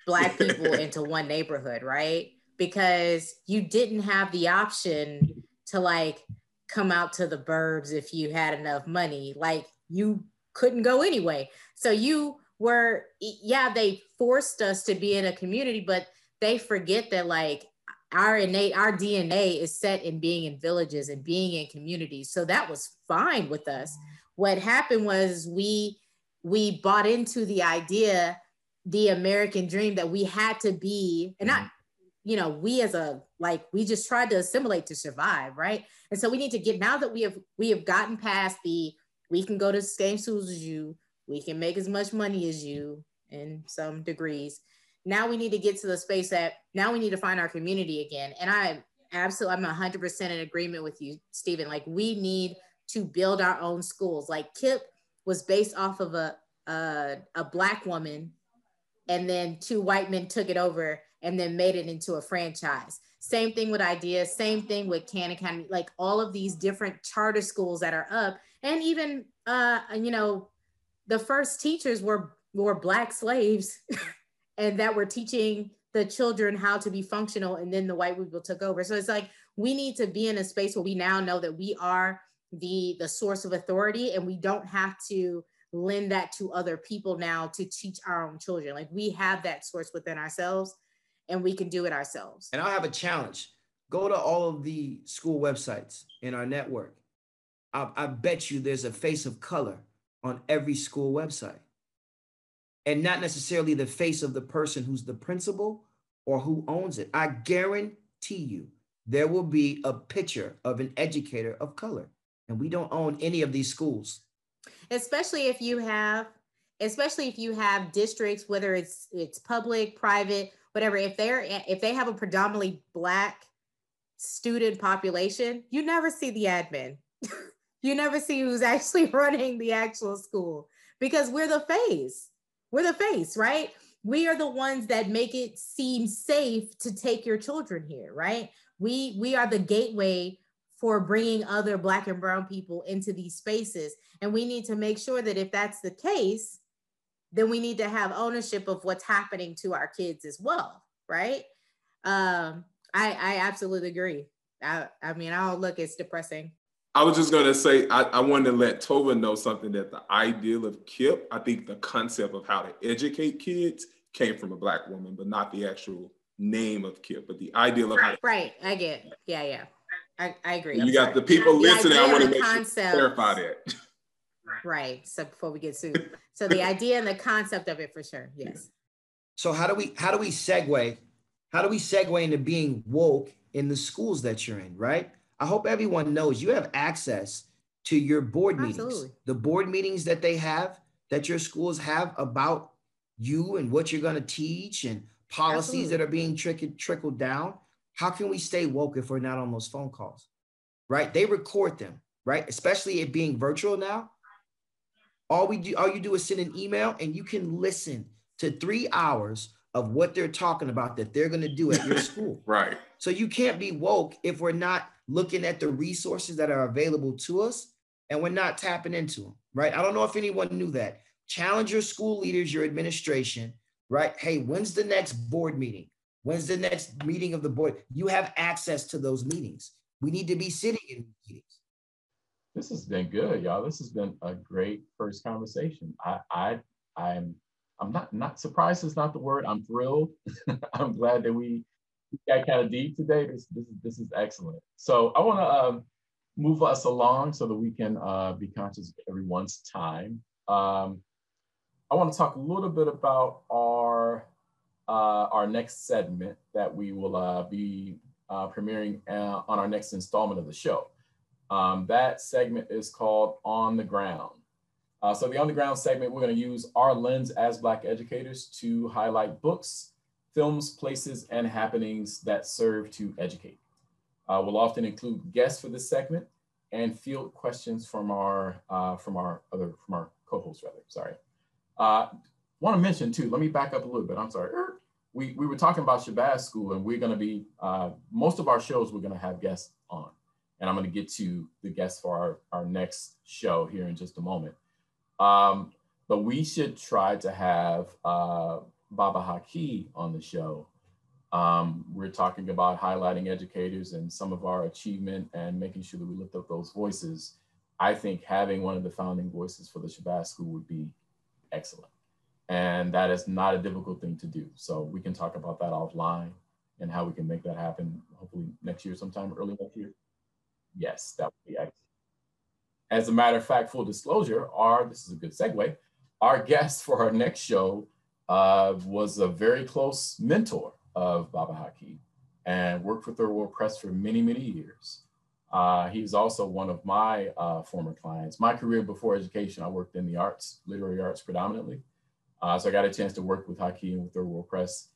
[0.05, 2.31] black people into one neighborhood, right?
[2.57, 6.23] Because you didn't have the option to like
[6.67, 9.33] come out to the burbs if you had enough money.
[9.35, 10.23] Like you
[10.53, 11.49] couldn't go anyway.
[11.75, 16.07] So you were, yeah, they forced us to be in a community, but
[16.41, 17.65] they forget that like
[18.11, 22.31] our innate, our DNA is set in being in villages and being in communities.
[22.31, 23.95] So that was fine with us.
[24.35, 25.97] What happened was we
[26.43, 28.37] we bought into the idea,
[28.85, 32.29] the American dream that we had to be, and not mm-hmm.
[32.29, 35.85] you know, we as a like we just tried to assimilate to survive, right?
[36.09, 38.93] And so we need to get now that we have we have gotten past the
[39.29, 42.49] we can go to the same schools as you, we can make as much money
[42.49, 44.59] as you in some degrees.
[45.05, 47.49] Now we need to get to the space that now we need to find our
[47.49, 48.33] community again.
[48.39, 48.83] And I
[49.13, 51.67] absolutely I'm 100% in agreement with you, Stephen.
[51.67, 52.55] Like we need
[52.89, 54.29] to build our own schools.
[54.29, 54.79] Like KIPP
[55.25, 56.35] was based off of a
[56.67, 58.31] a, a black woman
[59.07, 62.99] and then two white men took it over and then made it into a franchise.
[63.19, 67.41] Same thing with ideas, same thing with Khan Academy, like all of these different charter
[67.41, 68.37] schools that are up.
[68.63, 70.49] And even uh, you know,
[71.07, 73.79] the first teachers were were black slaves
[74.61, 78.39] and that we're teaching the children how to be functional and then the white people
[78.39, 78.83] took over.
[78.83, 81.57] So it's like we need to be in a space where we now know that
[81.57, 82.21] we are
[82.53, 85.43] the the source of authority and we don't have to
[85.73, 88.75] lend that to other people now to teach our own children.
[88.75, 90.73] Like we have that source within ourselves
[91.27, 92.49] and we can do it ourselves.
[92.53, 93.49] And I'll have a challenge.
[93.89, 96.95] Go to all of the school websites in our network.
[97.73, 99.77] I, I bet you there's a face of color
[100.23, 101.59] on every school website.
[102.85, 105.85] And not necessarily the face of the person who's the principal
[106.25, 107.09] or who owns it.
[107.13, 107.95] I guarantee
[108.35, 108.67] you
[109.05, 112.09] there will be a picture of an educator of color.
[112.49, 114.21] And we don't own any of these schools.
[114.89, 116.27] Especially if you have
[116.79, 121.93] especially if you have districts whether it's it's public, private, whatever if they're if they
[121.93, 123.45] have a predominantly black
[124.17, 126.97] student population you never see the admin
[127.81, 132.29] you never see who's actually running the actual school because we're the face
[132.71, 133.71] we're the face right
[134.03, 138.49] we are the ones that make it seem safe to take your children here right
[138.79, 140.37] we we are the gateway
[140.79, 144.97] for bringing other black and brown people into these spaces and we need to make
[144.97, 146.59] sure that if that's the case
[147.31, 151.43] then we need to have ownership of what's happening to our kids as well, right?
[152.03, 154.25] Um, I, I absolutely agree.
[154.61, 156.51] I, I mean, oh, look, it's depressing.
[156.93, 159.91] I was just going to say, I, I wanted to let Tova know something that
[159.91, 164.51] the ideal of KIPP, I think the concept of how to educate kids came from
[164.51, 168.03] a Black woman, but not the actual name of KIPP, but the ideal of right,
[168.03, 169.63] how to- Right, I get Yeah, yeah.
[170.19, 170.75] I, I agree.
[170.75, 171.13] You I'm got sorry.
[171.15, 173.75] the people listening, I want to make concept, sure clarify that.
[174.65, 175.07] Right.
[175.07, 176.11] So before we get sued.
[176.33, 178.31] So the idea and the concept of it for sure.
[178.35, 178.69] Yes.
[179.35, 180.97] So how do we how do we segue?
[181.51, 185.11] How do we segue into being woke in the schools that you're in, right?
[185.41, 187.45] I hope everyone knows you have access
[187.85, 188.93] to your board Absolutely.
[188.93, 189.11] meetings.
[189.25, 190.79] The board meetings that they have
[191.09, 192.73] that your schools have about
[193.17, 195.97] you and what you're going to teach and policies Absolutely.
[195.97, 197.55] that are being trickled trickled down.
[197.93, 200.27] how can we stay woke if we're not on those phone calls?
[200.87, 201.11] Right?
[201.11, 202.47] They record them, right?
[202.47, 204.11] Especially it being virtual now.
[205.29, 208.05] All we do, all you do is send an email and you can listen
[208.39, 211.97] to three hours of what they're talking about that they're going to do at your
[212.09, 212.41] school.
[212.45, 212.77] right.
[212.97, 217.13] So you can't be woke if we're not looking at the resources that are available
[217.13, 217.73] to us
[218.09, 219.75] and we're not tapping into them, right?
[219.75, 221.01] I don't know if anyone knew that.
[221.27, 223.53] Challenge your school leaders, your administration,
[223.89, 224.13] right?
[224.17, 225.87] Hey, when's the next board meeting?
[226.23, 227.77] When's the next meeting of the board?
[227.93, 229.71] You have access to those meetings.
[230.01, 231.45] We need to be sitting in meetings.
[232.53, 233.63] This has been good, y'all.
[233.63, 235.93] This has been a great first conversation.
[236.03, 236.59] I, I,
[236.97, 237.35] I'm,
[237.81, 238.83] I'm not not surprised.
[238.83, 239.45] Is not the word.
[239.45, 240.11] I'm thrilled.
[240.73, 241.63] I'm glad that we
[242.27, 243.25] got kind of deep today.
[243.25, 244.59] This, this is this is excellent.
[244.75, 245.83] So I want to um,
[246.37, 250.21] move us along so that we can uh, be conscious of everyone's time.
[250.47, 251.01] Um,
[251.89, 254.27] I want to talk a little bit about our
[254.87, 257.97] uh, our next segment that we will uh, be
[258.29, 260.87] uh, premiering uh, on our next installment of the show.
[261.49, 264.40] Um, that segment is called On the Ground.
[265.03, 267.83] Uh, so the On the Ground segment, we're going to use our lens as Black
[267.85, 269.91] educators to highlight books,
[270.33, 273.59] films, places, and happenings that serve to educate.
[274.29, 276.25] Uh, we'll often include guests for this segment
[276.71, 278.61] and field questions from our
[278.99, 280.77] from our other from our co-hosts rather.
[280.87, 281.15] Sorry.
[281.77, 283.29] Want to mention too.
[283.29, 284.17] Let me back up a little bit.
[284.17, 284.51] I'm sorry
[285.13, 288.47] we, we were talking about Shabazz School, and we're going to be, uh, most of
[288.47, 290.09] our shows, we're going to have guests on.
[290.59, 293.95] And I'm going to get to the guests for our, our next show here in
[293.95, 294.53] just a moment.
[295.21, 295.71] Um,
[296.07, 298.59] but we should try to have uh,
[298.89, 300.67] Baba Haki on the show.
[301.31, 306.05] Um, we're talking about highlighting educators and some of our achievement and making sure that
[306.07, 307.35] we lift up those voices.
[307.79, 310.87] I think having one of the founding voices for the Shabazz School would be
[311.51, 311.91] excellent.
[312.49, 314.47] And that is not a difficult thing to do.
[314.55, 316.31] So we can talk about that offline
[316.79, 319.93] and how we can make that happen, hopefully next year, sometime early next year.
[320.75, 321.90] Yes, that would be excellent.
[322.91, 325.77] As a matter of fact, full disclosure, our, this is a good segue,
[326.19, 327.87] our guest for our next show
[328.27, 331.99] uh, was a very close mentor of Baba Haki
[332.45, 335.03] and worked for Third World Press for many, many years.
[335.53, 338.41] Uh, he's also one of my uh, former clients.
[338.41, 341.81] My career before education, I worked in the arts, literary arts predominantly.
[342.41, 344.89] Uh, so I got a chance to work with Haki and with Third World Press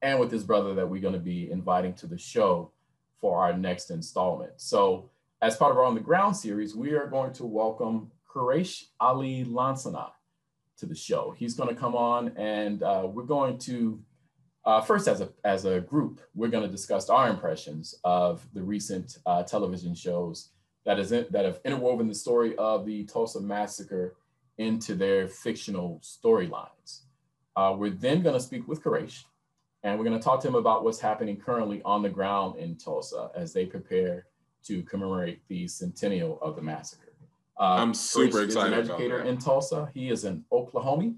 [0.00, 2.72] and with his brother that we're going to be inviting to the show
[3.20, 4.52] for our next installment.
[4.56, 5.10] So
[5.42, 9.44] as part of our On the Ground series, we are going to welcome Quraish Ali
[9.44, 10.12] Lansana
[10.78, 11.34] to the show.
[11.36, 14.00] He's going to come on and uh, we're going to,
[14.64, 18.62] uh, first as a, as a group, we're going to discuss our impressions of the
[18.62, 20.50] recent uh, television shows
[20.86, 24.14] that, is in, that have interwoven the story of the Tulsa Massacre
[24.58, 27.00] into their fictional storylines.
[27.56, 29.24] Uh, we're then going to speak with Quraish,
[29.82, 32.76] and we're going to talk to him about what's happening currently on the ground in
[32.76, 34.26] Tulsa as they prepare
[34.64, 37.12] to commemorate the centennial of the massacre.
[37.58, 38.78] Uh, I'm super Quraish excited.
[38.78, 39.90] Is an educator in Tulsa.
[39.94, 41.12] He is an Oklahoma.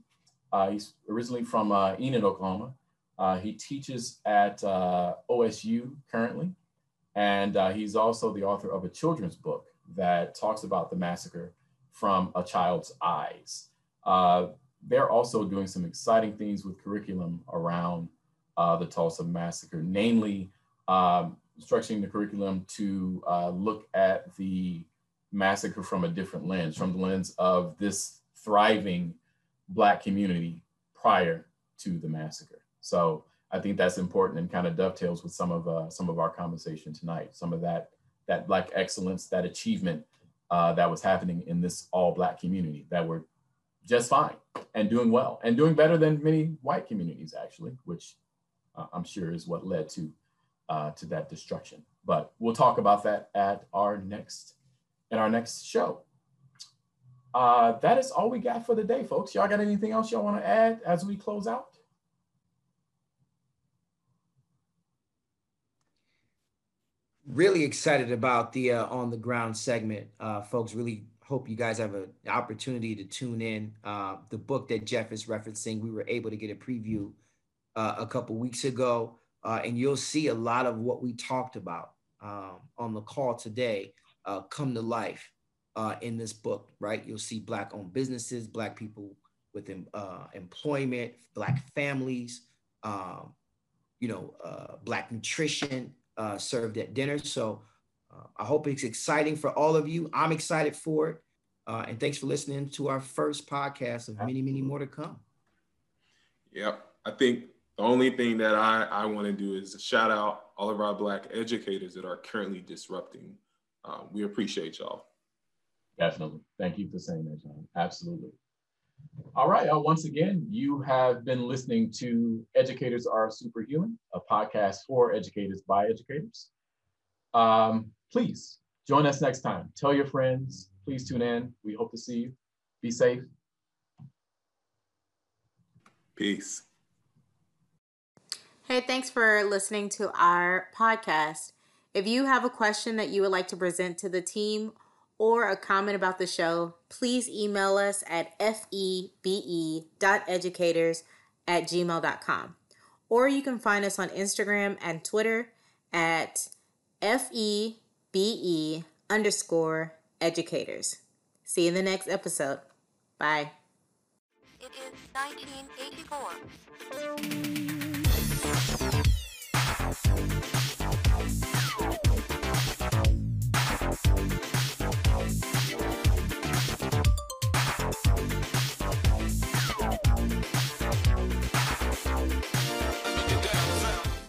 [0.53, 2.73] Uh, he's originally from uh, Enid, Oklahoma.
[3.19, 6.51] Uh, he teaches at uh, OSU currently,
[7.15, 9.67] and he's also the author of a children's book
[9.97, 11.53] that talks about the massacre
[11.93, 13.69] from a child's eyes.
[14.05, 14.49] Uh,
[14.87, 18.09] they're also doing some exciting things with curriculum around
[18.57, 20.51] uh, the Tulsa massacre, namely
[20.89, 24.85] um, structuring the curriculum to uh, look at the
[25.33, 29.15] massacre from a different lens, from the lens of this thriving
[29.69, 30.63] Black community
[30.95, 31.47] prior
[31.79, 32.61] to the massacre.
[32.81, 36.19] So I think that's important and kind of dovetails with some of uh, some of
[36.19, 37.35] our conversation tonight.
[37.35, 37.91] Some of that
[38.27, 40.05] that Black excellence, that achievement
[40.51, 43.25] uh, that was happening in this all black community that were
[43.87, 44.37] just fine
[44.75, 48.17] and doing well and doing better than many white communities actually, which
[48.77, 50.11] uh, I'm sure is what led to
[50.69, 51.83] uh, to that destruction.
[52.05, 54.55] But we'll talk about that at our next
[55.11, 56.03] in our next show.
[57.35, 59.35] Uh, that is all we got for the day, folks.
[59.35, 61.75] Y'all got anything else y'all want to add as we close out?
[67.27, 70.75] really excited about the uh, on the ground segment, uh, folks.
[70.75, 73.75] Really hope you guys have an opportunity to tune in.
[73.83, 77.11] Uh, the book that Jeff is referencing, we were able to get a preview
[77.77, 81.57] uh, a couple weeks ago, uh, and you'll see a lot of what we talked
[81.57, 81.93] about
[82.23, 83.93] um, on the call today
[84.25, 85.31] uh, come to life
[86.01, 86.71] in this book.
[86.81, 89.17] Right, you'll see black-owned businesses, black people
[89.53, 89.69] with
[90.35, 92.43] employment, black families.
[92.83, 93.35] Um,
[94.01, 94.35] you know,
[94.85, 97.19] black nutrition, uh, served at dinner.
[97.19, 97.63] So
[98.13, 100.11] uh, I hope it's exciting for all of you.
[100.13, 101.23] I'm excited for it.
[101.67, 105.19] Uh, and thanks for listening to our first podcast of many, many more to come.
[106.53, 106.85] Yep.
[107.07, 107.45] I think
[107.77, 110.95] the only thing that I, I want to do is shout out all of our
[110.95, 113.35] Black educators that are currently disrupting.
[113.85, 115.07] Uh, we appreciate y'all.
[115.99, 116.41] Definitely.
[116.59, 117.67] Thank you for saying that, John.
[117.77, 118.31] Absolutely.
[119.37, 119.69] All right.
[119.69, 125.63] Uh, once again, you have been listening to Educators Are Superhuman, a podcast for educators
[125.67, 126.51] by educators.
[127.33, 129.73] Um, please join us next time.
[129.77, 130.71] Tell your friends.
[130.85, 131.53] Please tune in.
[131.65, 132.33] We hope to see you.
[132.83, 133.23] Be safe.
[136.17, 136.63] Peace.
[138.67, 141.53] Hey, thanks for listening to our podcast.
[141.93, 144.73] If you have a question that you would like to present to the team
[145.19, 151.03] or a comment about the show, please email us at febe.educators
[151.47, 152.57] at gmail.com.
[153.11, 155.51] Or you can find us on Instagram and Twitter
[155.93, 156.49] at
[157.03, 159.93] febe underscore
[160.23, 161.01] educators.
[161.45, 162.61] See you in the next episode.
[163.19, 163.51] Bye.
[164.59, 167.74] It is 1984
[170.17, 170.64] now.